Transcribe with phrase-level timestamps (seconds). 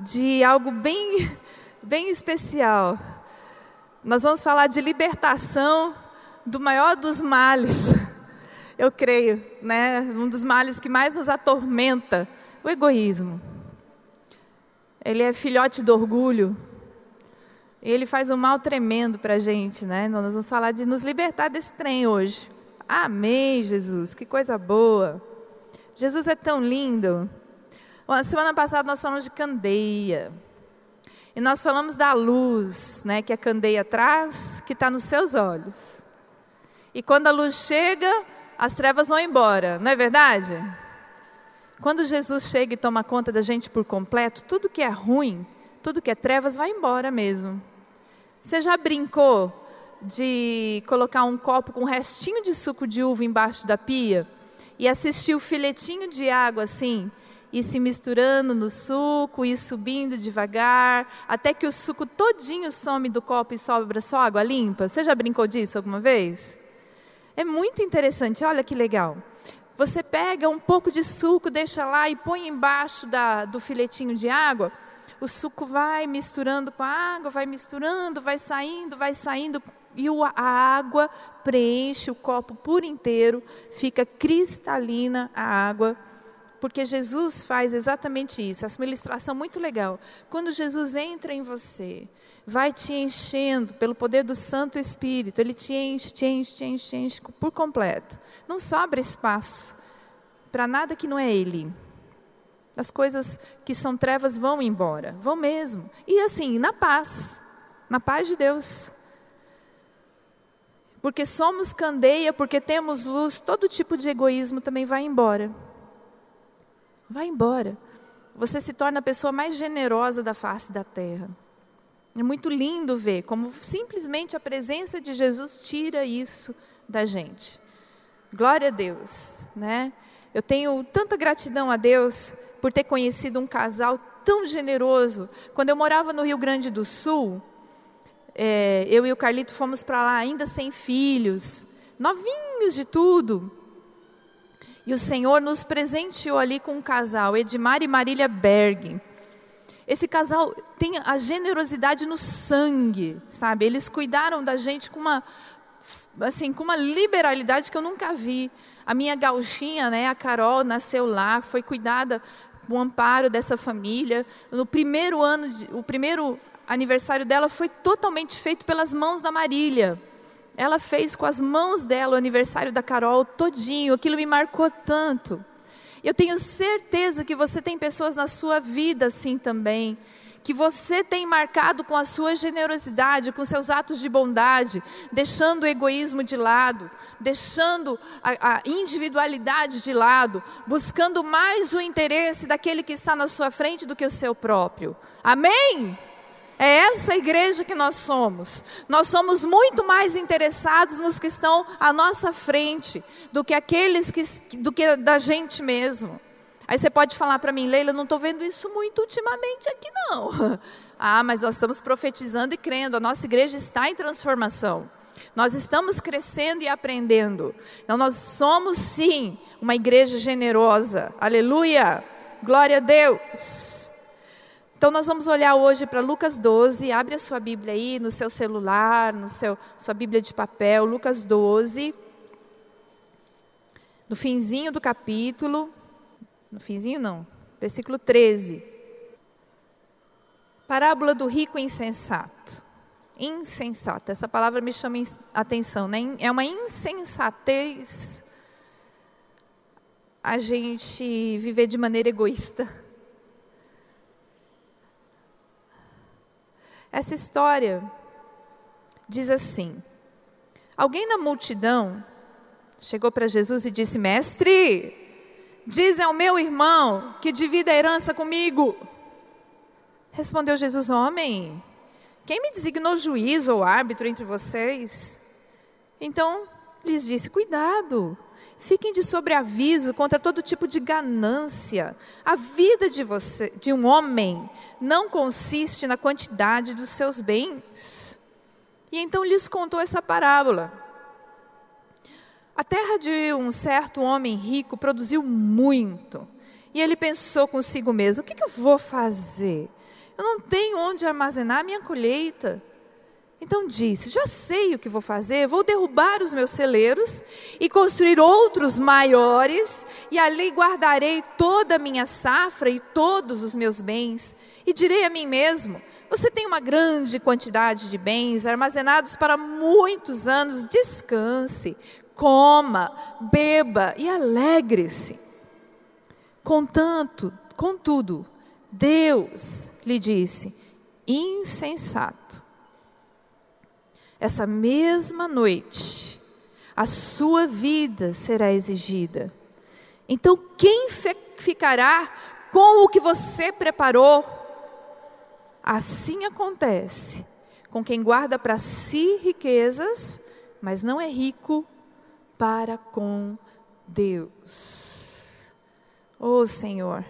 [0.00, 1.36] de algo bem,
[1.82, 2.98] bem especial.
[4.02, 5.94] Nós vamos falar de libertação
[6.44, 7.88] do maior dos males,
[8.78, 10.00] eu creio, né?
[10.00, 12.28] Um dos males que mais nos atormenta,
[12.62, 13.40] o egoísmo.
[15.04, 16.56] Ele é filhote do orgulho.
[17.82, 20.08] E ele faz um mal tremendo para a gente, né?
[20.08, 22.50] Nós vamos falar de nos libertar desse trem hoje.
[22.88, 25.22] Amém, Jesus, que coisa boa.
[25.94, 27.30] Jesus é tão lindo.
[28.06, 30.30] Bom, semana passada nós falamos de candeia.
[31.34, 36.00] E nós falamos da luz, né, que a candeia traz, que está nos seus olhos.
[36.94, 38.22] E quando a luz chega,
[38.56, 40.54] as trevas vão embora, não é verdade?
[41.80, 45.44] Quando Jesus chega e toma conta da gente por completo, tudo que é ruim,
[45.82, 47.60] tudo que é trevas vai embora mesmo.
[48.40, 49.52] Você já brincou
[50.00, 54.28] de colocar um copo com um restinho de suco de uva embaixo da pia
[54.78, 57.10] e assistir o filetinho de água assim?
[57.52, 63.22] E se misturando no suco e subindo devagar, até que o suco todinho some do
[63.22, 64.88] copo e sobra só água limpa.
[64.88, 66.58] Você já brincou disso alguma vez?
[67.36, 69.16] É muito interessante, olha que legal.
[69.76, 74.28] Você pega um pouco de suco, deixa lá e põe embaixo da, do filetinho de
[74.28, 74.72] água.
[75.20, 79.62] O suco vai misturando com a água, vai misturando, vai saindo, vai saindo,
[79.94, 81.08] e a água
[81.42, 85.96] preenche o copo por inteiro, fica cristalina a água
[86.66, 88.66] porque Jesus faz exatamente isso.
[88.66, 90.00] Essa é uma ilustração muito legal.
[90.28, 92.08] Quando Jesus entra em você,
[92.44, 96.88] vai te enchendo pelo poder do Santo Espírito, ele te enche, te enche, te enche,
[96.88, 98.18] te enche por completo.
[98.48, 99.76] Não sobra espaço
[100.50, 101.72] para nada que não é Ele.
[102.76, 105.88] As coisas que são trevas vão embora, vão mesmo.
[106.04, 107.40] E assim, na paz,
[107.88, 108.90] na paz de Deus.
[111.00, 115.64] Porque somos candeia, porque temos luz, todo tipo de egoísmo também vai embora.
[117.08, 117.76] Vai embora.
[118.34, 121.28] Você se torna a pessoa mais generosa da face da terra.
[122.16, 126.54] É muito lindo ver como simplesmente a presença de Jesus tira isso
[126.88, 127.60] da gente.
[128.32, 129.92] Glória a Deus, né?
[130.34, 135.28] Eu tenho tanta gratidão a Deus por ter conhecido um casal tão generoso.
[135.54, 137.40] Quando eu morava no Rio Grande do Sul,
[138.34, 141.64] é, eu e o Carlito fomos para lá ainda sem filhos,
[141.98, 143.50] novinhos de tudo.
[144.86, 149.00] E o Senhor nos presenteou ali com um casal, Edmar e Marília Berg.
[149.84, 153.66] Esse casal tem a generosidade no sangue, sabe?
[153.66, 155.24] Eles cuidaram da gente com uma,
[156.20, 158.48] assim, com uma liberalidade que eu nunca vi.
[158.86, 162.22] A minha gauchinha, né, a Carol, nasceu lá, foi cuidada
[162.68, 164.24] o amparo dessa família.
[164.52, 170.00] No primeiro ano, o primeiro aniversário dela foi totalmente feito pelas mãos da Marília.
[170.56, 173.94] Ela fez com as mãos dela o aniversário da Carol todinho.
[173.94, 175.44] Aquilo me marcou tanto.
[176.02, 179.98] Eu tenho certeza que você tem pessoas na sua vida assim também,
[180.42, 184.80] que você tem marcado com a sua generosidade, com seus atos de bondade,
[185.10, 192.46] deixando o egoísmo de lado, deixando a, a, individualidade de lado, buscando mais o interesse
[192.46, 194.96] daquele que está na sua frente do que o seu próprio.
[195.24, 195.98] Amém?
[196.58, 198.64] É essa igreja que nós somos.
[198.88, 204.22] Nós somos muito mais interessados nos que estão à nossa frente do que aqueles que
[204.56, 206.20] do que da gente mesmo.
[206.68, 210.58] Aí você pode falar para mim, Leila, não estou vendo isso muito ultimamente aqui não.
[210.98, 212.96] Ah, mas nós estamos profetizando e crendo.
[212.96, 214.90] A nossa igreja está em transformação.
[215.34, 217.54] Nós estamos crescendo e aprendendo.
[217.84, 221.12] Então nós somos sim uma igreja generosa.
[221.20, 222.02] Aleluia!
[222.42, 223.85] Glória a Deus.
[224.76, 228.28] Então nós vamos olhar hoje para Lucas 12, abre a sua Bíblia aí no seu
[228.28, 231.94] celular, no seu sua Bíblia de papel, Lucas 12.
[234.06, 235.70] No finzinho do capítulo,
[236.52, 237.26] no finzinho não,
[237.58, 238.62] versículo 13.
[240.68, 242.62] Parábola do rico insensato.
[243.18, 244.98] Insensato, essa palavra me chama
[245.32, 246.16] atenção, né?
[246.18, 248.22] É uma insensatez
[250.22, 252.84] a gente viver de maneira egoísta
[256.96, 257.82] Essa história
[259.06, 259.82] diz assim:
[260.74, 262.02] Alguém na multidão
[262.80, 264.94] chegou para Jesus e disse: Mestre,
[265.66, 268.74] diz ao meu irmão que divida a herança comigo.
[270.10, 271.62] Respondeu Jesus: Homem,
[272.24, 275.20] quem me designou juiz ou árbitro entre vocês?
[276.00, 276.48] Então
[276.82, 278.16] lhes disse: Cuidado,
[278.58, 281.96] fiquem de sobreaviso contra todo tipo de ganância.
[282.24, 284.48] A vida de, você, de um homem
[284.80, 288.18] não consiste na quantidade dos seus bens.
[288.90, 290.72] E então lhes contou essa parábola.
[292.56, 296.26] A terra de um certo homem rico produziu muito.
[296.72, 299.68] E ele pensou consigo mesmo: o que, que eu vou fazer?
[300.16, 302.62] Eu não tenho onde armazenar minha colheita.
[303.40, 307.22] Então disse: Já sei o que vou fazer, vou derrubar os meus celeiros
[307.60, 313.80] e construir outros maiores, e ali guardarei toda a minha safra e todos os meus
[313.80, 314.34] bens.
[314.66, 320.26] E direi a mim mesmo: Você tem uma grande quantidade de bens armazenados para muitos
[320.26, 321.76] anos, descanse,
[322.14, 322.90] coma,
[323.20, 325.18] beba e alegre-se.
[326.42, 328.26] Contanto, contudo,
[328.72, 330.54] Deus lhe disse:
[331.06, 332.45] insensato.
[334.18, 336.18] Essa mesma noite,
[336.74, 339.32] a sua vida será exigida.
[340.08, 340.88] Então, quem
[341.36, 342.10] ficará
[342.50, 344.24] com o que você preparou?
[345.62, 347.26] Assim acontece
[347.70, 350.20] com quem guarda para si riquezas,
[350.62, 351.66] mas não é rico
[352.38, 353.36] para com
[353.86, 355.52] Deus.
[356.18, 357.04] Oh Senhor,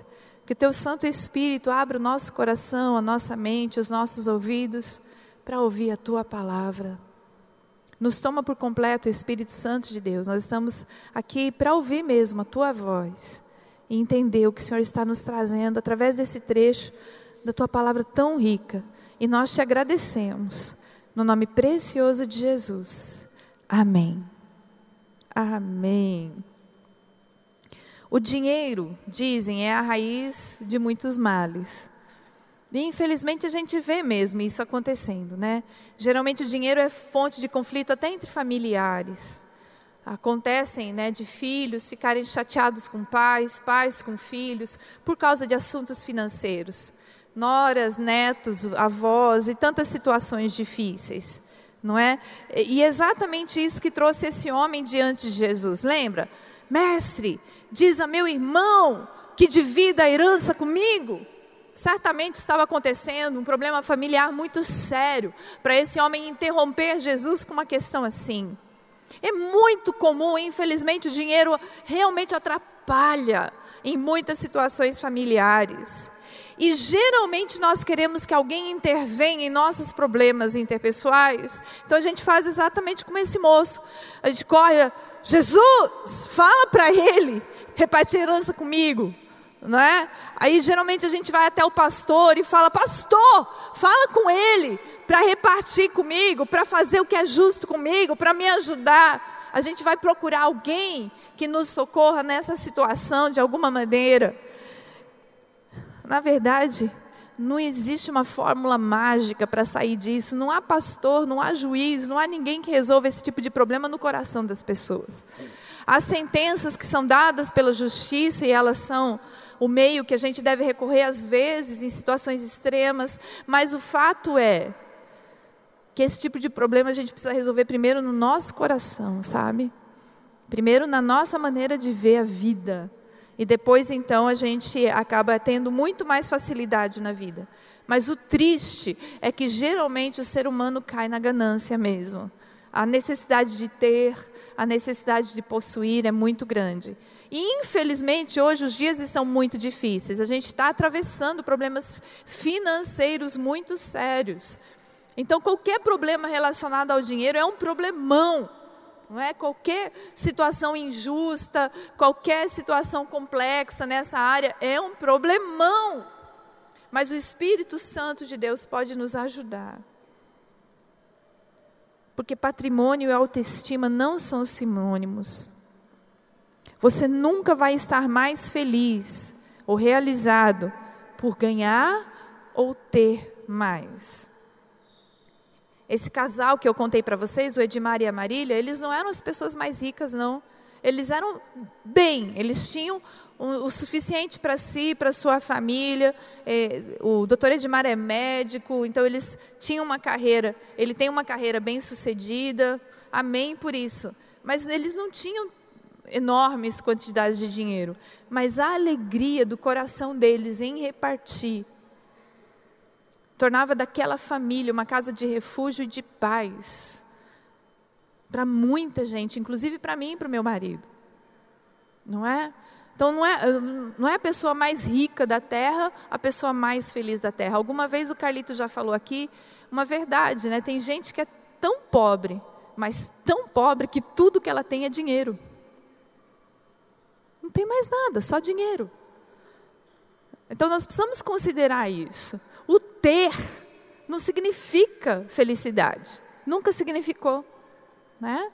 [0.44, 5.00] que o teu Santo Espírito abra o nosso coração, a nossa mente, os nossos ouvidos
[5.46, 6.98] para ouvir a tua palavra.
[8.00, 10.26] Nos toma por completo Espírito Santo de Deus.
[10.26, 10.84] Nós estamos
[11.14, 13.44] aqui para ouvir mesmo a tua voz
[13.88, 16.92] e entender o que o Senhor está nos trazendo através desse trecho
[17.44, 18.82] da tua palavra tão rica.
[19.20, 20.74] E nós te agradecemos
[21.14, 23.28] no nome precioso de Jesus.
[23.68, 24.22] Amém.
[25.32, 26.44] Amém.
[28.10, 31.88] O dinheiro, dizem, é a raiz de muitos males.
[32.72, 35.62] E infelizmente a gente vê mesmo isso acontecendo, né?
[35.96, 39.42] Geralmente o dinheiro é fonte de conflito até entre familiares.
[40.04, 46.04] Acontecem, né, de filhos ficarem chateados com pais, pais com filhos, por causa de assuntos
[46.04, 46.92] financeiros.
[47.34, 51.42] Noras, netos, avós e tantas situações difíceis,
[51.82, 52.20] não é?
[52.54, 55.82] E é exatamente isso que trouxe esse homem diante de Jesus.
[55.82, 56.28] Lembra?
[56.70, 57.40] Mestre,
[57.70, 61.20] diz a meu irmão que divida a herança comigo.
[61.76, 65.32] Certamente estava acontecendo um problema familiar muito sério
[65.62, 68.56] para esse homem interromper Jesus com uma questão assim.
[69.20, 73.52] É muito comum, infelizmente, o dinheiro realmente atrapalha
[73.84, 76.10] em muitas situações familiares.
[76.58, 81.60] E geralmente nós queremos que alguém intervenha em nossos problemas interpessoais.
[81.84, 83.82] Então a gente faz exatamente como esse moço.
[84.22, 84.90] A gente corre,
[85.22, 87.42] Jesus, fala para ele
[87.74, 89.14] repartir herança comigo,
[89.66, 90.08] não é?
[90.36, 95.20] Aí geralmente a gente vai até o pastor e fala: Pastor, fala com ele para
[95.20, 99.50] repartir comigo, para fazer o que é justo comigo, para me ajudar.
[99.52, 104.34] A gente vai procurar alguém que nos socorra nessa situação de alguma maneira.
[106.04, 106.90] Na verdade,
[107.38, 110.34] não existe uma fórmula mágica para sair disso.
[110.34, 113.88] Não há pastor, não há juiz, não há ninguém que resolva esse tipo de problema
[113.88, 115.24] no coração das pessoas.
[115.86, 119.20] Há sentenças que são dadas pela justiça e elas são
[119.58, 124.36] o meio que a gente deve recorrer às vezes em situações extremas, mas o fato
[124.36, 124.74] é
[125.94, 129.72] que esse tipo de problema a gente precisa resolver primeiro no nosso coração, sabe?
[130.48, 132.90] Primeiro na nossa maneira de ver a vida.
[133.38, 137.46] E depois, então, a gente acaba tendo muito mais facilidade na vida.
[137.86, 142.30] Mas o triste é que geralmente o ser humano cai na ganância mesmo.
[142.72, 144.16] A necessidade de ter,
[144.56, 146.96] a necessidade de possuir é muito grande.
[147.38, 150.20] Infelizmente hoje os dias estão muito difíceis.
[150.20, 154.58] A gente está atravessando problemas financeiros muito sérios.
[155.14, 158.48] Então qualquer problema relacionado ao dinheiro é um problemão
[159.08, 159.32] não é?
[159.32, 166.04] Qualquer situação injusta, qualquer situação complexa nessa área é um problemão.
[166.90, 169.78] Mas o Espírito Santo de Deus pode nos ajudar.
[172.16, 175.55] Porque patrimônio e autoestima não são sinônimos.
[176.80, 179.34] Você nunca vai estar mais feliz
[179.66, 180.72] ou realizado
[181.16, 184.28] por ganhar ou ter mais.
[185.88, 189.08] Esse casal que eu contei para vocês, o Edmar e a Marília, eles não eram
[189.08, 190.42] as pessoas mais ricas, não.
[190.82, 191.40] Eles eram
[191.84, 193.00] bem, eles tinham
[193.38, 196.14] o, suficiente para si, para sua família.
[196.44, 201.60] É, o doutor Edmar é médico, então eles tinham uma carreira, ele tem uma carreira
[201.60, 202.80] bem sucedida,
[203.12, 204.14] amém por isso.
[204.42, 205.50] Mas eles não tinham
[206.10, 207.96] enormes quantidades de dinheiro,
[208.28, 211.64] mas a alegria do coração deles em repartir
[213.36, 217.04] tornava daquela família uma casa de refúgio e de paz
[218.30, 220.82] para muita gente, inclusive para mim e para o meu marido.
[222.04, 222.52] Não é?
[222.94, 223.60] Então não é,
[223.98, 227.56] não é a pessoa mais rica da terra, a pessoa mais feliz da terra.
[227.56, 229.28] Alguma vez o Carlito já falou aqui
[229.70, 230.60] uma verdade, né?
[230.60, 231.26] Tem gente que é
[231.60, 232.40] tão pobre,
[232.74, 235.38] mas tão pobre que tudo que ela tem é dinheiro.
[237.46, 238.90] Não tem mais nada, só dinheiro.
[240.50, 242.40] Então nós precisamos considerar isso.
[242.66, 243.30] O ter
[244.08, 246.20] não significa felicidade.
[246.44, 247.44] Nunca significou.
[248.20, 248.50] Né?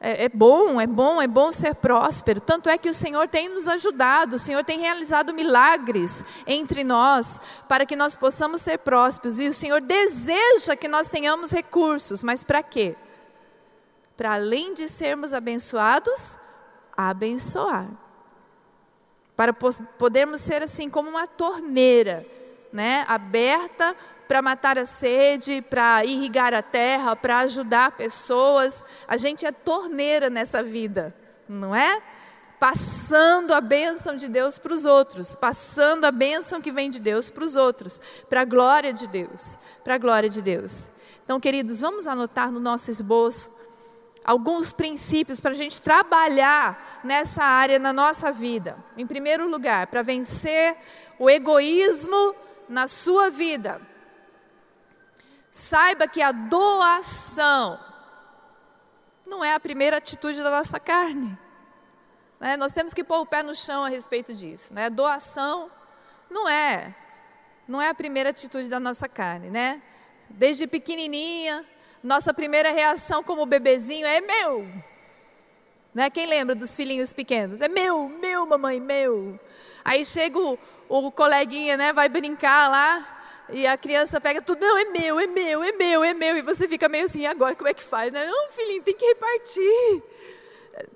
[0.00, 2.40] É, é, bom, é bom, é bom ser próspero.
[2.40, 7.40] Tanto é que o Senhor tem nos ajudado, o Senhor tem realizado milagres entre nós
[7.68, 9.38] para que nós possamos ser prósperos.
[9.38, 12.96] E o Senhor deseja que nós tenhamos recursos, mas para quê?
[14.16, 16.36] Para além de sermos abençoados,
[16.96, 18.02] abençoar
[19.36, 22.26] para podermos ser assim como uma torneira,
[22.72, 23.94] né, aberta
[24.28, 28.84] para matar a sede, para irrigar a terra, para ajudar pessoas.
[29.06, 31.14] A gente é torneira nessa vida,
[31.48, 32.00] não é?
[32.58, 37.28] Passando a bênção de Deus para os outros, passando a bênção que vem de Deus
[37.28, 40.88] para os outros, para a glória de Deus, para a glória de Deus.
[41.24, 43.50] Então, queridos, vamos anotar no nosso esboço
[44.24, 48.76] alguns princípios para a gente trabalhar nessa área na nossa vida.
[48.96, 50.76] Em primeiro lugar, para vencer
[51.18, 52.34] o egoísmo
[52.68, 53.80] na sua vida.
[55.50, 57.78] Saiba que a doação
[59.26, 61.38] não é a primeira atitude da nossa carne.
[62.40, 62.56] Né?
[62.56, 64.74] Nós temos que pôr o pé no chão a respeito disso.
[64.74, 64.90] Né?
[64.90, 65.70] Doação
[66.30, 66.94] não é,
[67.68, 69.82] não é a primeira atitude da nossa carne, né?
[70.30, 71.64] Desde pequenininha,
[72.02, 74.66] nossa primeira reação como bebezinho é meu.
[75.94, 76.10] Né?
[76.10, 77.60] Quem lembra dos filhinhos pequenos?
[77.60, 79.38] É meu, meu, mamãe, meu.
[79.84, 84.78] Aí chega o, o coleguinha, né, vai brincar lá, e a criança pega tudo, não,
[84.78, 86.36] é meu, é meu, é meu, é meu.
[86.36, 88.12] E você fica meio assim, agora como é que faz?
[88.12, 88.24] Né?
[88.24, 90.02] Não, filhinho, tem que repartir.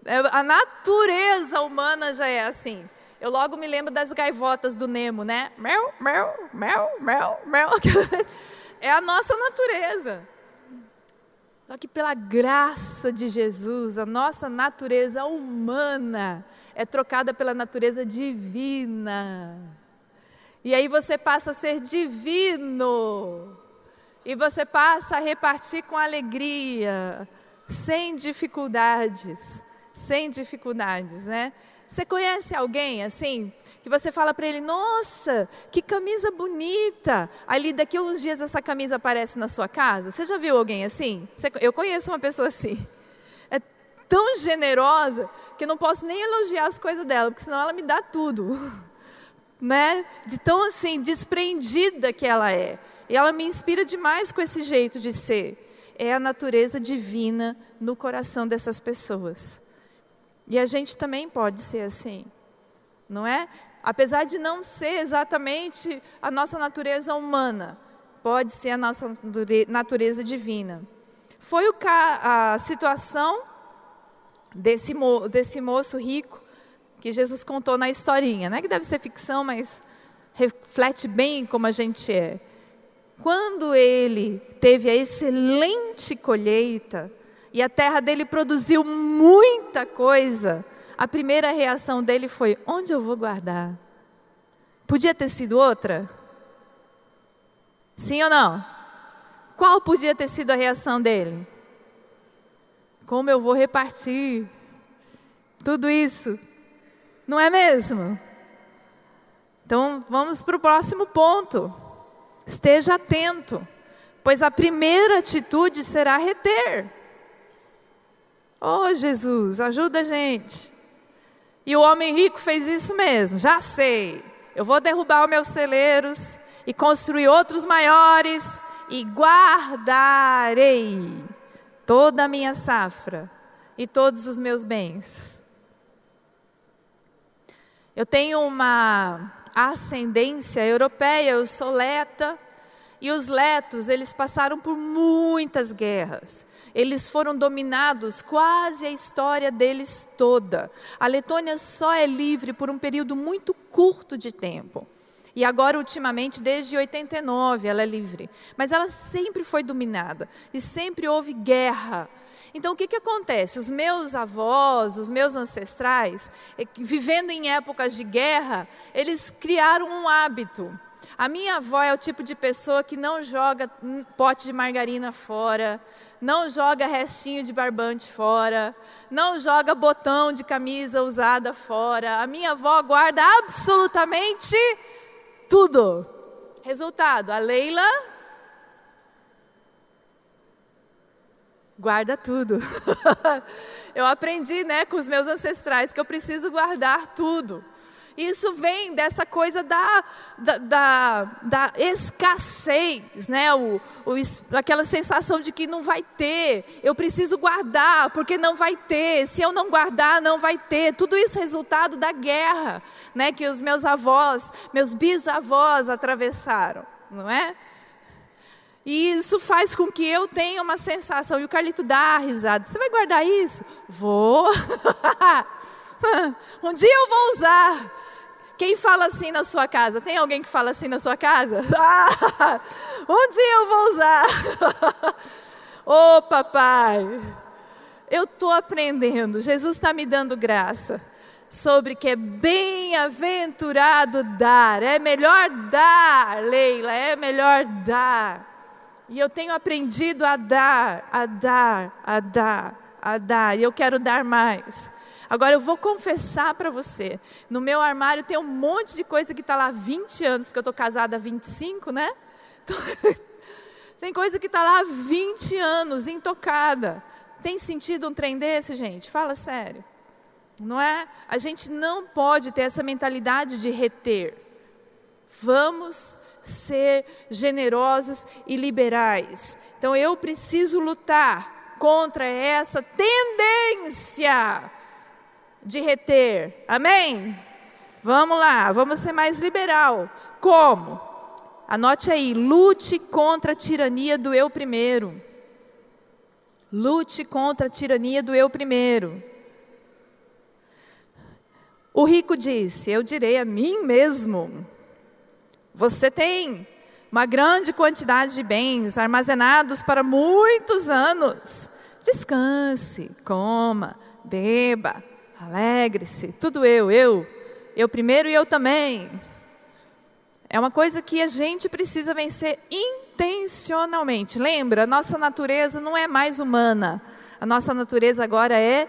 [0.05, 2.89] É, a natureza humana já é assim.
[3.21, 5.53] Eu logo me lembro das gaivotas do Nemo, né?
[5.59, 7.71] Mel, mel, mel, mel, mel.
[8.79, 10.23] É a nossa natureza.
[11.67, 16.47] Só que pela graça de Jesus, a nossa natureza humana
[16.77, 19.59] é trocada pela natureza divina.
[20.63, 23.59] E aí você passa a ser divino.
[24.25, 27.29] E você passa a repartir com alegria,
[27.69, 29.61] sem dificuldades,
[29.93, 31.53] sem dificuldades, né?
[31.85, 33.53] Você conhece alguém assim
[33.87, 37.31] que você fala para ele: Nossa, que camisa bonita!
[37.47, 40.11] Ali daqui a uns dias essa camisa aparece na sua casa.
[40.11, 41.29] Você já viu alguém assim?
[41.61, 42.85] eu conheço uma pessoa assim.
[43.49, 43.61] É
[44.09, 48.03] tão generosa que não posso nem elogiar as coisas dela, porque senão ela me dá
[48.03, 48.59] tudo.
[49.59, 50.05] Né?
[50.27, 52.79] De tão assim desprendida que ela é.
[53.09, 55.95] E ela me inspira demais com esse jeito de ser.
[55.99, 59.63] É a natureza divina no coração dessas pessoas.
[60.47, 62.27] E a gente também pode ser assim,
[63.09, 63.49] não é?
[63.87, 67.79] Apesar de não ser exatamente a nossa natureza humana,
[68.21, 69.13] pode ser a nossa
[69.69, 70.83] natureza divina.
[71.39, 73.45] Foi a situação
[74.53, 76.43] desse, mo desse moço rico
[76.99, 78.61] que Jesus contou na historinha, né?
[78.61, 79.81] Que deve ser ficção, mas
[80.35, 82.41] reflete bem como a gente é.
[83.23, 87.09] Quando ele teve a excelente colheita
[87.53, 90.65] e a terra dele produziu muita coisa,
[90.97, 93.75] a primeira reação dele foi: onde eu vou guardar?
[94.87, 96.09] Podia ter sido outra?
[97.97, 98.65] Sim ou não?
[99.57, 101.47] Qual podia ter sido a reação dele?
[103.07, 104.49] Como eu vou repartir
[105.65, 106.39] tudo isso?
[107.27, 108.19] Não é mesmo?
[109.65, 111.75] Então vamos para o próximo ponto.
[112.47, 113.67] Esteja atento,
[114.23, 116.89] pois a primeira atitude será reter.
[118.61, 120.76] Oh Jesus, ajuda a gente.
[121.67, 124.25] E o homem rico fez isso mesmo, já sei.
[124.55, 130.55] Eu vou derrubar os meus celeiros e construir outros maiores e guardarei
[131.85, 133.29] toda a minha safra
[133.77, 135.43] e todos os meus bens.
[137.97, 142.39] Eu tenho uma ascendência europeia, eu sou leta,
[143.01, 146.47] e os letos, eles passaram por muitas guerras.
[146.75, 150.71] Eles foram dominados quase a história deles toda.
[150.99, 154.87] A Letônia só é livre por um período muito curto de tempo.
[155.35, 158.31] E agora, ultimamente, desde 89, ela é livre.
[158.57, 162.09] Mas ela sempre foi dominada e sempre houve guerra.
[162.55, 163.59] Então, o que, que acontece?
[163.59, 170.09] Os meus avós, os meus ancestrais, eh, vivendo em épocas de guerra, eles criaram um
[170.09, 170.79] hábito
[171.19, 173.71] A minha avó é o tipo de pessoa que não joga
[174.17, 175.81] pote de margarina fora,
[176.21, 178.77] não joga restinho de barbante fora,
[179.11, 182.21] não joga botão de camisa usada fora.
[182.21, 184.57] A minha avó guarda absolutamente
[185.49, 186.07] tudo.
[186.63, 187.89] Resultado: a Leila
[191.79, 192.59] guarda tudo.
[193.95, 197.65] eu aprendi, né, com os meus ancestrais que eu preciso guardar tudo.
[198.17, 200.05] Isso vem dessa coisa da,
[200.39, 203.55] da, da, da escassez, né?
[203.55, 204.15] O, o,
[204.57, 209.43] aquela sensação de que não vai ter, eu preciso guardar, porque não vai ter, se
[209.43, 210.95] eu não guardar, não vai ter.
[210.95, 212.83] Tudo isso é resultado da guerra
[213.15, 217.55] né, que os meus avós, meus bisavós atravessaram, não é?
[218.85, 221.41] E isso faz com que eu tenha uma sensação.
[221.41, 222.65] E o Carlito dá risada.
[222.65, 223.65] Você vai guardar isso?
[223.89, 224.49] Vou.
[226.63, 228.06] um dia eu vou usar.
[228.57, 230.01] Quem fala assim na sua casa?
[230.01, 231.61] Tem alguém que fala assim na sua casa?
[233.09, 234.27] um dia eu vou usar.
[235.85, 237.21] Ô oh, papai,
[238.11, 239.41] eu estou aprendendo.
[239.41, 241.01] Jesus está me dando graça
[241.49, 244.83] sobre que é bem-aventurado dar.
[244.83, 248.57] É melhor dar, Leila, é melhor dar.
[249.09, 253.57] E eu tenho aprendido a dar, a dar, a dar, a dar.
[253.59, 254.91] E eu quero dar mais.
[255.29, 257.19] Agora eu vou confessar para você,
[257.51, 260.59] no meu armário tem um monte de coisa que está lá há 20 anos, porque
[260.59, 262.11] eu estou casada há 25, né?
[263.99, 267.03] Tem coisa que está lá há 20 anos, intocada.
[267.43, 269.11] Tem sentido um trem desse, gente?
[269.11, 269.83] Fala sério.
[270.61, 271.09] Não é?
[271.29, 274.35] A gente não pode ter essa mentalidade de reter.
[275.41, 279.59] Vamos ser generosos e liberais.
[279.79, 284.71] Então eu preciso lutar contra essa tendência
[285.67, 286.65] de reter.
[286.67, 287.37] Amém?
[288.03, 290.09] Vamos lá, vamos ser mais liberal.
[290.41, 291.01] Como?
[291.67, 295.21] Anote aí, lute contra a tirania do eu primeiro.
[296.73, 299.23] Lute contra a tirania do eu primeiro.
[301.93, 304.65] O rico disse: Eu direi a mim mesmo:
[305.75, 306.67] Você tem
[307.11, 311.69] uma grande quantidade de bens armazenados para muitos anos.
[312.05, 315.03] Descanse, coma, beba,
[315.41, 316.29] Alegre-se.
[316.29, 317.27] Tudo eu, eu.
[317.77, 319.11] Eu primeiro e eu também.
[320.49, 324.39] É uma coisa que a gente precisa vencer intencionalmente.
[324.39, 327.03] Lembra, nossa natureza não é mais humana.
[327.41, 328.89] A nossa natureza agora é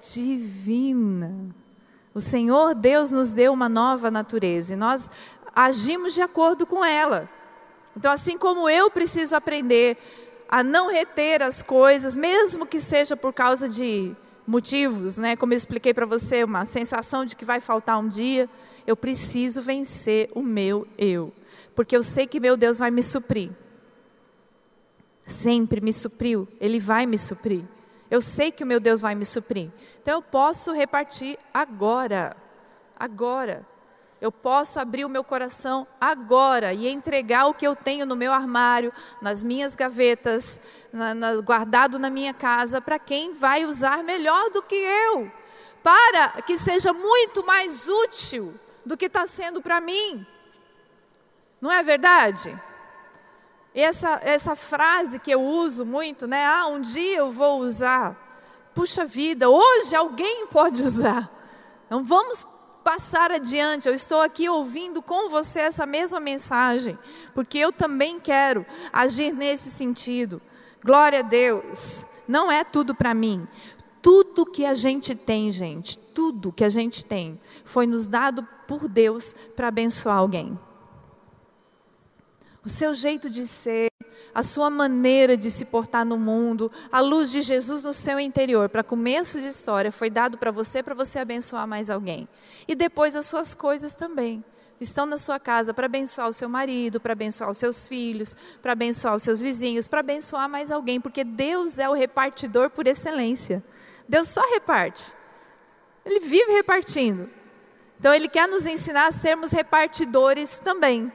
[0.00, 1.34] divina.
[2.14, 5.10] O Senhor Deus nos deu uma nova natureza e nós
[5.54, 7.28] agimos de acordo com ela.
[7.96, 9.96] Então, assim como eu preciso aprender
[10.48, 14.14] a não reter as coisas, mesmo que seja por causa de
[14.50, 15.36] motivos, né?
[15.36, 18.48] Como eu expliquei para você, uma sensação de que vai faltar um dia,
[18.86, 21.32] eu preciso vencer o meu eu,
[21.74, 23.50] porque eu sei que meu Deus vai me suprir.
[25.26, 27.62] Sempre me supriu, ele vai me suprir.
[28.10, 29.70] Eu sei que o meu Deus vai me suprir.
[30.02, 32.36] Então eu posso repartir agora.
[32.98, 33.64] Agora.
[34.20, 38.34] Eu posso abrir o meu coração agora e entregar o que eu tenho no meu
[38.34, 40.60] armário, nas minhas gavetas,
[40.92, 45.32] na, na, guardado na minha casa, para quem vai usar melhor do que eu,
[45.82, 48.52] para que seja muito mais útil
[48.84, 50.26] do que está sendo para mim.
[51.58, 52.54] Não é verdade?
[53.74, 56.44] Essa, essa frase que eu uso muito, né?
[56.44, 58.16] Ah, um dia eu vou usar.
[58.74, 61.30] Puxa vida, hoje alguém pode usar.
[61.86, 62.46] Então vamos
[62.84, 63.88] passar adiante.
[63.88, 66.98] Eu estou aqui ouvindo com você essa mesma mensagem,
[67.34, 70.40] porque eu também quero agir nesse sentido.
[70.84, 72.04] Glória a Deus.
[72.26, 73.46] Não é tudo para mim.
[74.02, 78.88] Tudo que a gente tem, gente, tudo que a gente tem, foi nos dado por
[78.88, 80.58] Deus para abençoar alguém.
[82.64, 83.90] O seu jeito de ser,
[84.34, 88.68] a sua maneira de se portar no mundo, a luz de Jesus no seu interior,
[88.68, 92.28] para começo de história, foi dado para você, para você abençoar mais alguém.
[92.68, 94.44] E depois as suas coisas também
[94.80, 98.72] estão na sua casa para abençoar o seu marido, para abençoar os seus filhos, para
[98.72, 103.62] abençoar os seus vizinhos, para abençoar mais alguém, porque Deus é o repartidor por excelência.
[104.08, 105.12] Deus só reparte.
[106.04, 107.28] Ele vive repartindo.
[107.98, 111.12] Então ele quer nos ensinar a sermos repartidores também.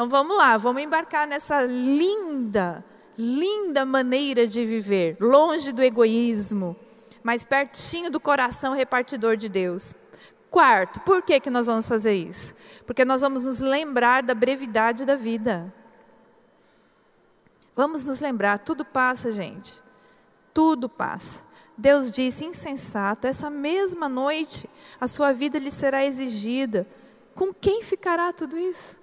[0.00, 2.82] Então vamos lá, vamos embarcar nessa linda,
[3.18, 6.74] linda maneira de viver, longe do egoísmo,
[7.22, 9.92] mas pertinho do coração repartidor de Deus.
[10.50, 12.54] Quarto, por que, que nós vamos fazer isso?
[12.86, 15.70] Porque nós vamos nos lembrar da brevidade da vida.
[17.76, 19.82] Vamos nos lembrar, tudo passa, gente.
[20.54, 21.44] Tudo passa.
[21.76, 24.66] Deus disse, insensato, essa mesma noite
[24.98, 26.86] a sua vida lhe será exigida.
[27.34, 28.99] Com quem ficará tudo isso?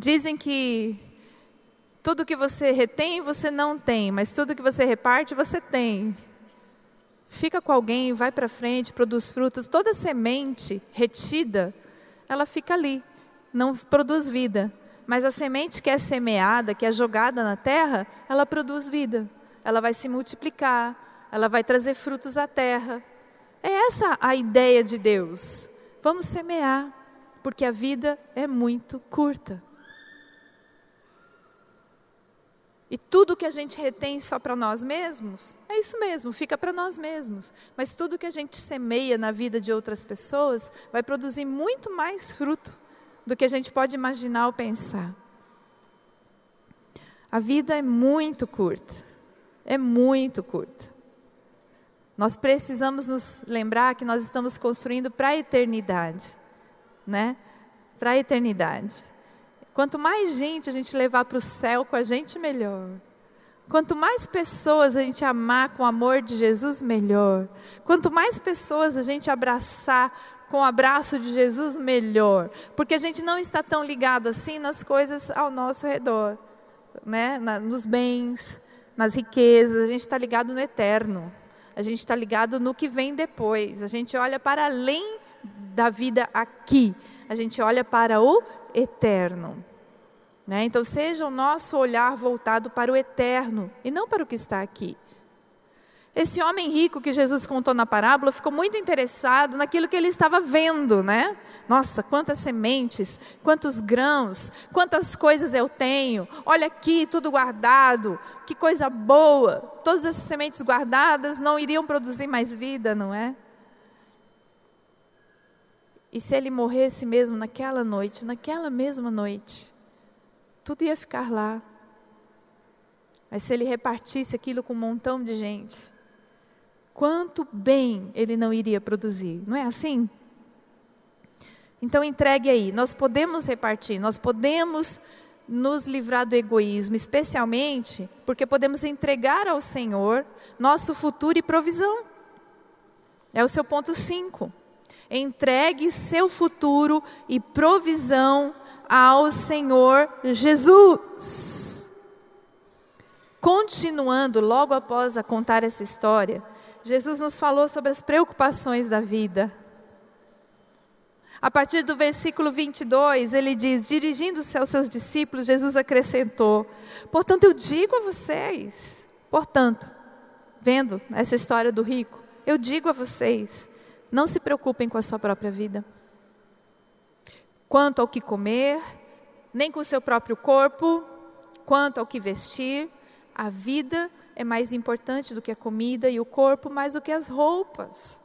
[0.00, 0.98] Dizem que
[2.02, 6.16] tudo que você retém, você não tem, mas tudo que você reparte, você tem.
[7.28, 9.66] Fica com alguém, vai para frente, produz frutos.
[9.66, 11.74] Toda semente retida,
[12.26, 13.02] ela fica ali,
[13.52, 14.72] não produz vida.
[15.06, 19.28] Mas a semente que é semeada, que é jogada na terra, ela produz vida.
[19.62, 23.04] Ela vai se multiplicar, ela vai trazer frutos à terra.
[23.62, 25.68] É essa a ideia de Deus.
[26.02, 26.90] Vamos semear,
[27.42, 29.62] porque a vida é muito curta.
[32.90, 36.72] E tudo que a gente retém só para nós mesmos, é isso mesmo, fica para
[36.72, 37.52] nós mesmos.
[37.76, 42.32] Mas tudo que a gente semeia na vida de outras pessoas vai produzir muito mais
[42.32, 42.76] fruto
[43.24, 45.14] do que a gente pode imaginar ou pensar.
[47.30, 48.96] A vida é muito curta,
[49.64, 50.90] é muito curta.
[52.18, 56.36] Nós precisamos nos lembrar que nós estamos construindo para a eternidade,
[57.06, 57.36] né?
[58.00, 59.04] Para a eternidade.
[59.74, 62.88] Quanto mais gente a gente levar para o céu com a gente, melhor.
[63.68, 67.48] Quanto mais pessoas a gente amar com o amor de Jesus, melhor.
[67.84, 70.12] Quanto mais pessoas a gente abraçar
[70.50, 72.50] com o abraço de Jesus, melhor.
[72.74, 76.36] Porque a gente não está tão ligado assim nas coisas ao nosso redor,
[77.06, 77.38] né?
[77.38, 78.60] Na, nos bens,
[78.96, 81.32] nas riquezas, a gente está ligado no eterno.
[81.76, 83.84] A gente está ligado no que vem depois.
[83.84, 86.92] A gente olha para além da vida aqui.
[87.28, 88.42] A gente olha para o
[88.74, 89.64] eterno.
[90.46, 90.64] Né?
[90.64, 94.62] Então, seja o nosso olhar voltado para o eterno e não para o que está
[94.62, 94.96] aqui.
[96.14, 100.40] Esse homem rico que Jesus contou na parábola ficou muito interessado naquilo que ele estava
[100.40, 101.36] vendo, né?
[101.68, 106.26] Nossa, quantas sementes, quantos grãos, quantas coisas eu tenho.
[106.44, 108.18] Olha aqui, tudo guardado.
[108.44, 109.60] Que coisa boa.
[109.84, 113.36] Todas essas sementes guardadas não iriam produzir mais vida, não é?
[116.12, 119.70] E se ele morresse mesmo naquela noite, naquela mesma noite,
[120.64, 121.62] tudo ia ficar lá.
[123.30, 125.92] Mas se ele repartisse aquilo com um montão de gente,
[126.92, 130.10] quanto bem ele não iria produzir, não é assim?
[131.80, 135.00] Então entregue aí, nós podemos repartir, nós podemos
[135.48, 140.26] nos livrar do egoísmo, especialmente porque podemos entregar ao Senhor
[140.58, 142.04] nosso futuro e provisão.
[143.32, 144.52] É o seu ponto 5.
[145.10, 148.54] Entregue seu futuro e provisão
[148.88, 151.88] ao Senhor Jesus.
[153.40, 156.42] Continuando, logo após a contar essa história,
[156.84, 159.52] Jesus nos falou sobre as preocupações da vida.
[161.42, 166.66] A partir do versículo 22, ele diz: dirigindo-se aos seus discípulos, Jesus acrescentou:
[167.10, 169.90] Portanto, eu digo a vocês, portanto,
[170.60, 173.68] vendo essa história do rico, eu digo a vocês,
[174.10, 175.84] não se preocupem com a sua própria vida.
[177.68, 178.80] Quanto ao que comer,
[179.54, 181.04] nem com o seu próprio corpo,
[181.64, 182.88] quanto ao que vestir,
[183.34, 187.12] a vida é mais importante do que a comida e o corpo mais do que
[187.12, 188.20] as roupas.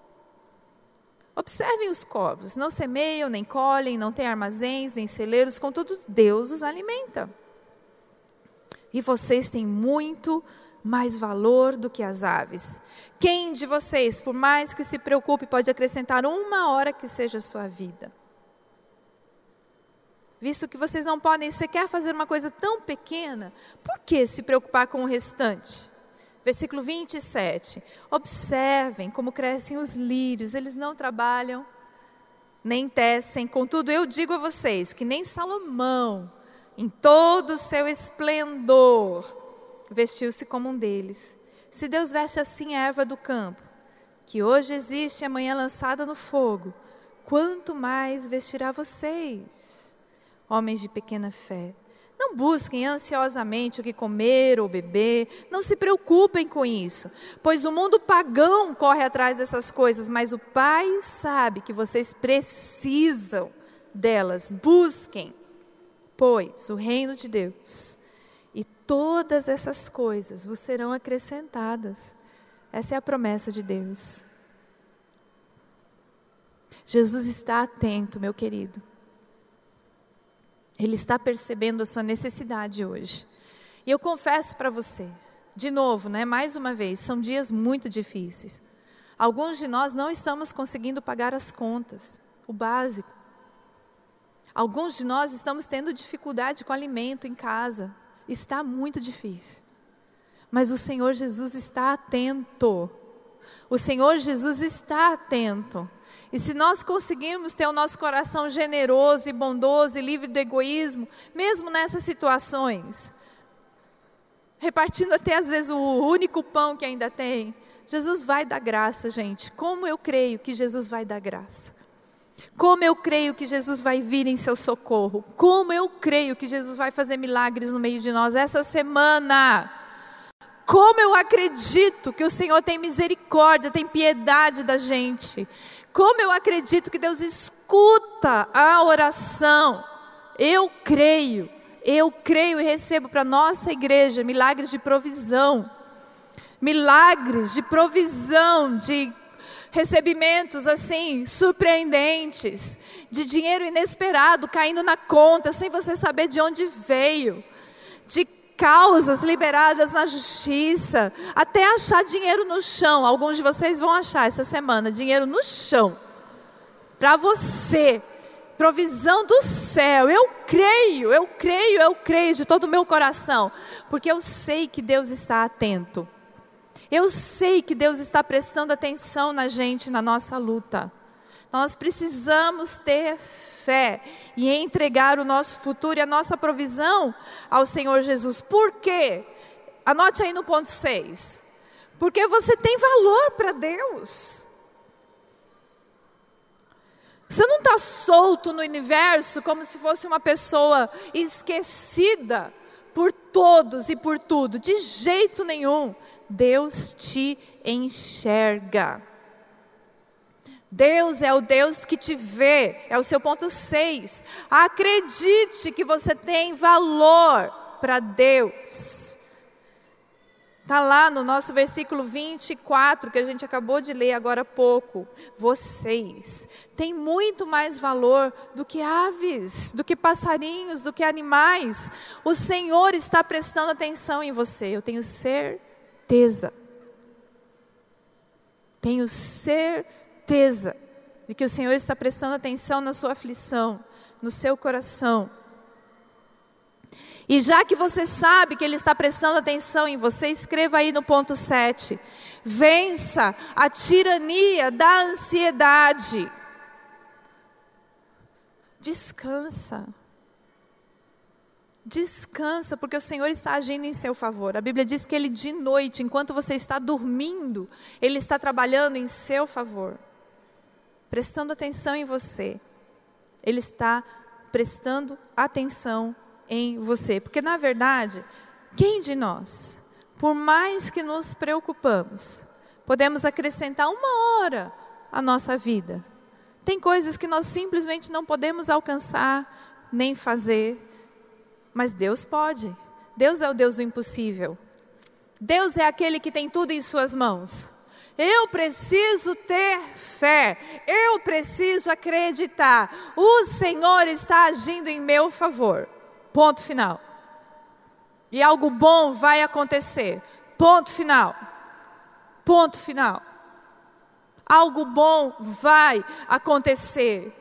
[1.36, 6.64] Observem os corvos, não semeiam, nem colhem, não têm armazéns, nem celeiros, contudo Deus os
[6.64, 7.30] alimenta.
[8.94, 10.42] E vocês têm muito
[10.86, 12.80] mais valor do que as aves.
[13.20, 17.42] Quem de vocês, por mais que se preocupe, pode acrescentar uma hora que seja a
[17.42, 18.14] sua vida?
[20.40, 23.52] Visto que vocês não podem sequer fazer uma coisa tão pequena,
[23.84, 25.90] por que se preocupar com o restante?
[26.44, 27.82] Versículo 27.
[28.12, 31.66] Observem como crescem os lírios, eles não trabalham,
[32.64, 33.48] nem tecem.
[33.48, 36.32] Contudo, eu digo a vocês que nem Salomão,
[36.78, 39.45] em todo o seu esplendor,
[39.96, 41.40] vestiu-se como um deles.
[41.72, 43.62] Se Deus veste assim a erva do campo,
[44.26, 46.74] que hoje existe e amanhã lançada no fogo,
[47.24, 49.96] quanto mais vestirá vocês,
[50.50, 51.74] homens de pequena fé.
[52.18, 57.12] Não busquem ansiosamente o que comer ou beber, não se preocupem com isso,
[57.44, 63.52] pois o mundo pagão corre atrás dessas coisas, mas o Pai sabe que vocês precisam
[63.94, 64.50] delas.
[64.50, 65.34] Busquem,
[66.16, 68.05] pois, o reino de Deus
[68.86, 72.16] todas essas coisas vos serão acrescentadas.
[72.72, 74.22] Essa é a promessa de Deus.
[76.86, 78.82] Jesus está atento, meu querido.
[80.78, 83.26] Ele está percebendo a sua necessidade hoje.
[83.86, 85.08] E eu confesso para você,
[85.56, 88.62] de novo, né, mais uma vez, são dias muito difíceis.
[89.18, 93.10] Alguns de nós não estamos conseguindo pagar as contas, o básico.
[94.54, 97.96] Alguns de nós estamos tendo dificuldade com alimento em casa,
[98.28, 99.62] Está muito difícil.
[100.50, 102.90] Mas o Senhor Jesus está atento.
[103.70, 105.90] O Senhor Jesus está atento.
[106.32, 111.08] E se nós conseguirmos ter o nosso coração generoso e bondoso e livre do egoísmo,
[111.34, 113.14] mesmo nessas situações,
[114.58, 117.54] repartindo até às vezes o único pão que ainda tem,
[117.88, 119.52] Jesus vai dar graça, gente.
[119.52, 121.75] Como eu creio que Jesus vai dar graça.
[122.58, 125.24] Como eu creio que Jesus vai vir em seu socorro.
[125.36, 129.72] Como eu creio que Jesus vai fazer milagres no meio de nós essa semana.
[130.66, 135.48] Como eu acredito que o Senhor tem misericórdia, tem piedade da gente.
[135.94, 139.84] Como eu acredito que Deus escuta a oração.
[140.38, 141.50] Eu creio,
[141.84, 145.70] eu creio e recebo para nossa igreja milagres de provisão.
[146.60, 149.12] Milagres de provisão, de
[149.76, 152.80] recebimentos assim surpreendentes,
[153.12, 157.44] de dinheiro inesperado caindo na conta sem você saber de onde veio,
[158.08, 158.24] de
[158.56, 163.06] causas liberadas na justiça, até achar dinheiro no chão.
[163.06, 166.00] Alguns de vocês vão achar essa semana dinheiro no chão.
[166.98, 168.02] Para você,
[168.58, 170.10] provisão do céu.
[170.10, 173.52] Eu creio, eu creio, eu creio de todo o meu coração,
[173.90, 176.08] porque eu sei que Deus está atento.
[176.92, 180.92] Eu sei que Deus está prestando atenção na gente, na nossa luta.
[181.52, 184.02] Nós precisamos ter fé
[184.36, 187.14] e entregar o nosso futuro e a nossa provisão
[187.50, 188.42] ao Senhor Jesus.
[188.42, 189.26] Por quê?
[189.86, 191.42] Anote aí no ponto 6.
[191.98, 194.44] Porque você tem valor para Deus.
[197.28, 202.54] Você não está solto no universo como se fosse uma pessoa esquecida
[202.94, 204.60] por todos e por tudo.
[204.60, 205.96] De jeito nenhum.
[206.30, 209.02] Deus te enxerga.
[210.70, 214.24] Deus é o Deus que te vê, é o seu ponto 6.
[214.50, 219.16] Acredite que você tem valor para Deus.
[220.62, 225.08] Está lá no nosso versículo 24, que a gente acabou de ler agora há pouco.
[225.38, 231.92] Vocês têm muito mais valor do que aves, do que passarinhos, do que animais.
[232.24, 235.75] O Senhor está prestando atenção em você, eu tenho certeza.
[238.82, 240.76] Tenho certeza certeza
[241.28, 243.80] de que o Senhor está prestando atenção na sua aflição,
[244.22, 245.30] no seu coração.
[247.30, 251.02] E já que você sabe que Ele está prestando atenção em você, escreva aí no
[251.02, 252.00] ponto 7.
[252.44, 256.30] Vença a tirania da ansiedade.
[258.80, 259.88] Descansa.
[261.86, 264.58] Descansa, porque o Senhor está agindo em seu favor.
[264.58, 267.70] A Bíblia diz que Ele, de noite, enquanto você está dormindo,
[268.02, 270.00] Ele está trabalhando em seu favor
[271.16, 272.60] prestando atenção em você.
[273.42, 274.04] Ele está
[274.52, 276.14] prestando atenção
[276.50, 277.22] em você.
[277.22, 278.22] Porque, na verdade,
[278.76, 279.78] quem de nós,
[280.18, 282.42] por mais que nos preocupamos,
[282.86, 284.74] podemos acrescentar uma hora
[285.10, 286.04] à nossa vida?
[286.66, 290.78] Tem coisas que nós simplesmente não podemos alcançar nem fazer,
[291.76, 292.74] mas Deus pode.
[293.18, 294.58] Deus é o Deus do impossível.
[295.40, 297.70] Deus é aquele que tem tudo em Suas mãos.
[298.18, 300.58] Eu preciso ter fé,
[300.88, 303.14] eu preciso acreditar.
[303.14, 305.86] O Senhor está agindo em meu favor.
[306.32, 307.02] Ponto final.
[308.32, 310.22] E algo bom vai acontecer.
[310.58, 311.36] Ponto final.
[312.46, 313.22] Ponto final.
[314.46, 317.34] Algo bom vai acontecer.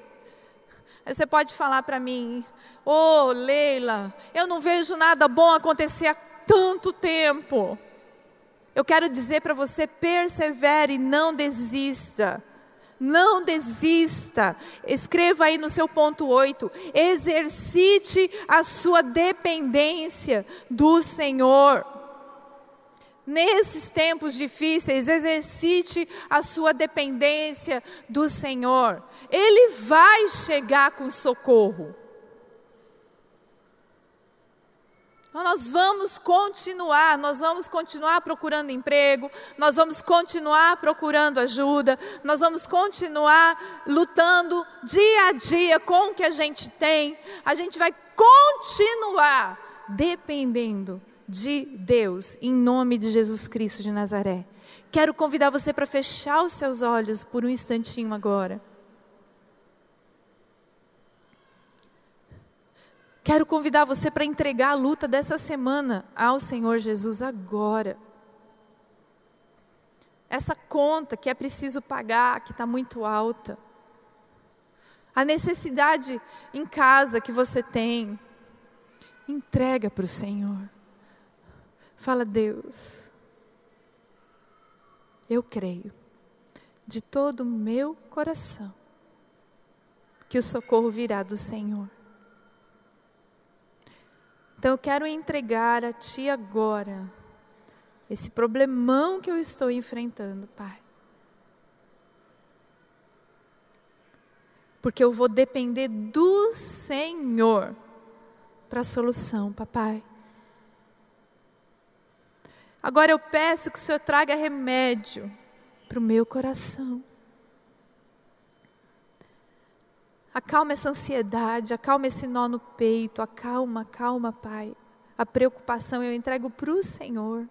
[1.06, 2.44] Aí você pode falar para mim,
[2.84, 7.78] ô oh, Leila, eu não vejo nada bom acontecer há tanto tempo.
[8.74, 12.42] Eu quero dizer para você: persevere, não desista.
[12.98, 14.56] Não desista.
[14.86, 16.70] Escreva aí no seu ponto 8.
[16.94, 21.84] Exercite a sua dependência do Senhor.
[23.26, 29.02] Nesses tempos difíceis, exercite a sua dependência do Senhor.
[29.36, 31.92] Ele vai chegar com socorro.
[35.28, 42.38] Então, nós vamos continuar, nós vamos continuar procurando emprego, nós vamos continuar procurando ajuda, nós
[42.38, 47.92] vamos continuar lutando dia a dia com o que a gente tem, a gente vai
[48.14, 54.46] continuar dependendo de Deus, em nome de Jesus Cristo de Nazaré.
[54.92, 58.62] Quero convidar você para fechar os seus olhos por um instantinho agora.
[63.24, 67.96] Quero convidar você para entregar a luta dessa semana ao Senhor Jesus agora.
[70.28, 73.56] Essa conta que é preciso pagar, que está muito alta.
[75.14, 76.20] A necessidade
[76.52, 78.18] em casa que você tem.
[79.26, 80.68] Entrega para o Senhor.
[81.96, 83.10] Fala, Deus,
[85.30, 85.90] eu creio
[86.86, 88.70] de todo o meu coração
[90.28, 91.88] que o socorro virá do Senhor.
[94.64, 97.06] Então eu quero entregar a Ti agora
[98.08, 100.80] esse problemão que eu estou enfrentando, Pai.
[104.80, 107.76] Porque eu vou depender do Senhor
[108.70, 110.02] para a solução, papai.
[112.82, 115.30] Agora eu peço que o Senhor traga remédio
[115.86, 117.04] para o meu coração.
[120.34, 124.76] Acalma essa ansiedade, acalma esse nó no peito, acalma, acalma, Pai.
[125.16, 127.48] A preocupação eu entrego para o Senhor.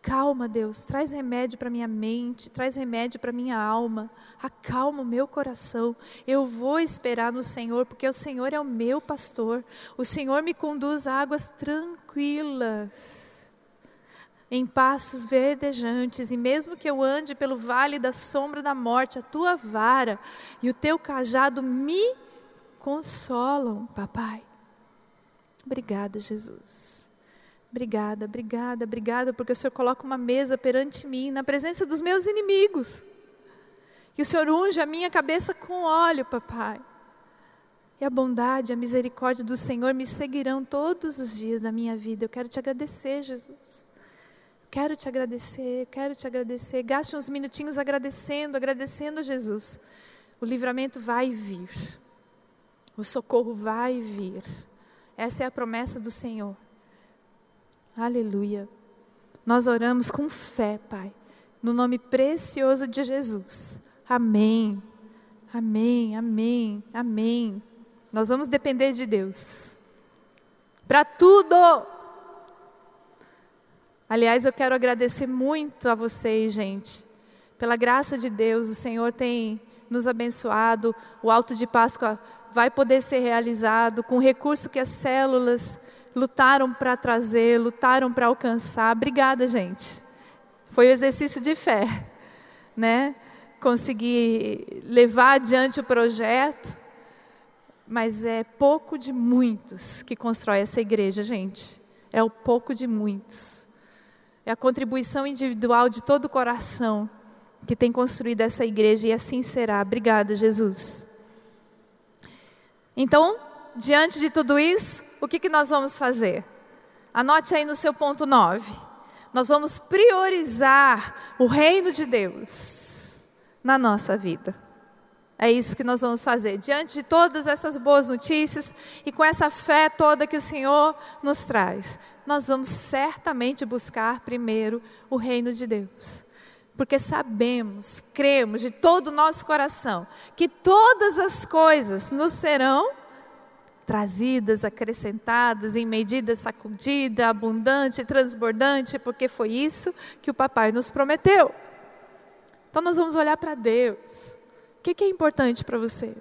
[0.00, 4.10] Calma, Deus, traz remédio para minha mente, traz remédio para minha alma,
[4.42, 5.94] acalma o meu coração.
[6.26, 9.64] Eu vou esperar no Senhor, porque o Senhor é o meu pastor.
[9.96, 13.31] O Senhor me conduz a águas tranquilas,
[14.54, 19.22] em passos verdejantes, e mesmo que eu ande pelo vale da sombra da morte, a
[19.22, 20.18] tua vara
[20.62, 22.14] e o teu cajado me
[22.78, 24.44] consolam, papai.
[25.64, 27.08] Obrigada, Jesus.
[27.70, 32.26] Obrigada, obrigada, obrigada, porque o Senhor coloca uma mesa perante mim, na presença dos meus
[32.26, 33.02] inimigos.
[34.18, 36.78] E o Senhor unge a minha cabeça com óleo, papai.
[37.98, 42.26] E a bondade, a misericórdia do Senhor me seguirão todos os dias da minha vida.
[42.26, 43.90] Eu quero te agradecer, Jesus.
[44.72, 46.82] Quero te agradecer, quero te agradecer.
[46.82, 49.78] Gaste uns minutinhos agradecendo, agradecendo Jesus.
[50.40, 51.68] O livramento vai vir.
[52.96, 54.42] O socorro vai vir.
[55.14, 56.56] Essa é a promessa do Senhor.
[57.94, 58.66] Aleluia.
[59.44, 61.12] Nós oramos com fé, Pai,
[61.62, 63.78] no nome precioso de Jesus.
[64.08, 64.82] Amém.
[65.52, 67.62] Amém, amém, amém.
[68.10, 69.76] Nós vamos depender de Deus.
[70.88, 71.54] Para tudo.
[74.12, 77.02] Aliás, eu quero agradecer muito a vocês, gente.
[77.56, 80.94] Pela graça de Deus, o Senhor tem nos abençoado.
[81.22, 82.20] O alto de Páscoa
[82.52, 85.80] vai poder ser realizado com o recurso que as células
[86.14, 88.94] lutaram para trazer, lutaram para alcançar.
[88.94, 90.02] Obrigada, gente.
[90.68, 91.88] Foi um exercício de fé,
[92.76, 93.14] né?
[93.62, 96.76] Conseguir levar adiante o projeto,
[97.88, 101.80] mas é pouco de muitos que constrói essa igreja, gente.
[102.12, 103.61] É o pouco de muitos.
[104.44, 107.08] É a contribuição individual de todo o coração
[107.66, 109.80] que tem construído essa igreja e assim será.
[109.80, 111.06] Obrigada, Jesus.
[112.96, 113.36] Então,
[113.76, 116.44] diante de tudo isso, o que, que nós vamos fazer?
[117.14, 118.70] Anote aí no seu ponto 9.
[119.32, 123.22] Nós vamos priorizar o reino de Deus
[123.62, 124.54] na nossa vida.
[125.42, 126.56] É isso que nós vamos fazer.
[126.56, 128.72] Diante de todas essas boas notícias
[129.04, 134.80] e com essa fé toda que o Senhor nos traz, nós vamos certamente buscar primeiro
[135.10, 136.24] o reino de Deus.
[136.76, 142.92] Porque sabemos, cremos de todo o nosso coração que todas as coisas nos serão
[143.84, 151.52] trazidas, acrescentadas em medida sacudida, abundante, transbordante, porque foi isso que o papai nos prometeu.
[152.70, 154.40] Então nós vamos olhar para Deus.
[154.82, 156.12] O que, que é importante para você?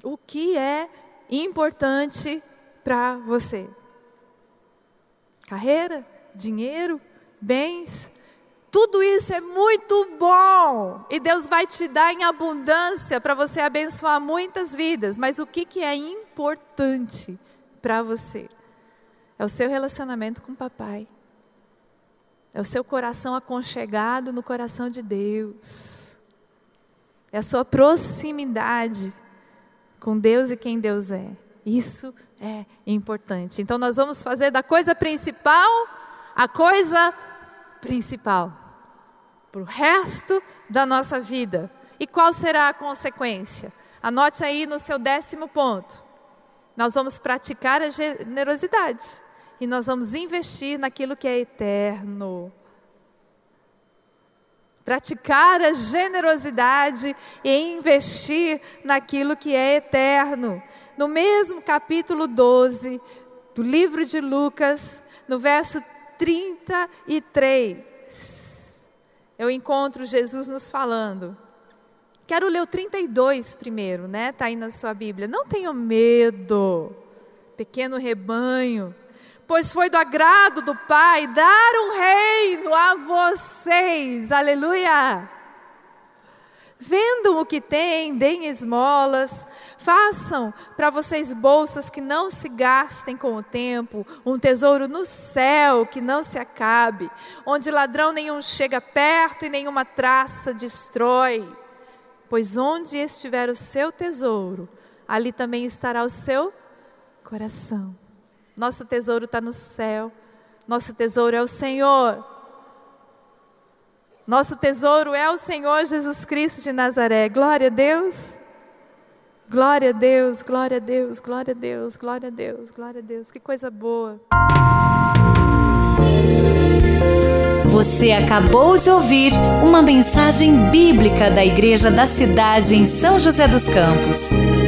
[0.00, 0.88] O que é
[1.28, 2.40] importante
[2.84, 3.68] para você?
[5.48, 6.06] Carreira?
[6.36, 7.00] Dinheiro?
[7.40, 8.12] Bens?
[8.70, 14.20] Tudo isso é muito bom e Deus vai te dar em abundância para você abençoar
[14.20, 15.18] muitas vidas.
[15.18, 17.36] Mas o que, que é importante
[17.82, 18.48] para você?
[19.36, 21.08] É o seu relacionamento com o papai.
[22.54, 26.16] É o seu coração aconchegado no coração de Deus.
[27.32, 29.12] É a sua proximidade
[29.98, 31.32] com Deus e quem Deus é.
[31.66, 33.60] Isso é importante.
[33.60, 35.68] Então nós vamos fazer da coisa principal
[36.36, 37.12] a coisa
[37.80, 38.52] principal
[39.50, 40.40] para o resto
[40.70, 41.68] da nossa vida.
[41.98, 43.72] E qual será a consequência?
[44.00, 46.00] Anote aí no seu décimo ponto.
[46.76, 49.23] Nós vamos praticar a generosidade
[49.64, 52.52] e nós vamos investir naquilo que é eterno.
[54.84, 60.62] Praticar a generosidade e investir naquilo que é eterno.
[60.98, 63.00] No mesmo capítulo 12
[63.54, 65.82] do livro de Lucas, no verso
[66.18, 68.82] 33,
[69.38, 71.34] eu encontro Jesus nos falando.
[72.26, 74.28] Quero ler o 32 primeiro, né?
[74.28, 75.26] Está aí na sua Bíblia.
[75.26, 76.94] Não tenham medo,
[77.56, 78.94] pequeno rebanho,
[79.46, 84.32] pois foi do agrado do Pai dar um reino a vocês.
[84.32, 85.28] Aleluia!
[86.86, 89.46] Vendam o que têm, deem esmolas,
[89.78, 95.86] façam para vocês bolsas que não se gastem com o tempo, um tesouro no céu
[95.86, 97.10] que não se acabe,
[97.46, 101.48] onde ladrão nenhum chega perto e nenhuma traça destrói.
[102.28, 104.68] Pois onde estiver o seu tesouro,
[105.08, 106.52] ali também estará o seu
[107.22, 108.03] coração.
[108.56, 110.12] Nosso tesouro está no céu,
[110.66, 112.24] nosso tesouro é o Senhor.
[114.26, 117.28] Nosso tesouro é o Senhor Jesus Cristo de Nazaré.
[117.28, 118.38] Glória a Deus.
[119.50, 123.30] Glória a Deus, glória a Deus, glória a Deus, glória a Deus, glória a Deus.
[123.30, 124.18] Que coisa boa.
[127.66, 129.32] Você acabou de ouvir
[129.62, 134.30] uma mensagem bíblica da Igreja da Cidade em São José dos Campos.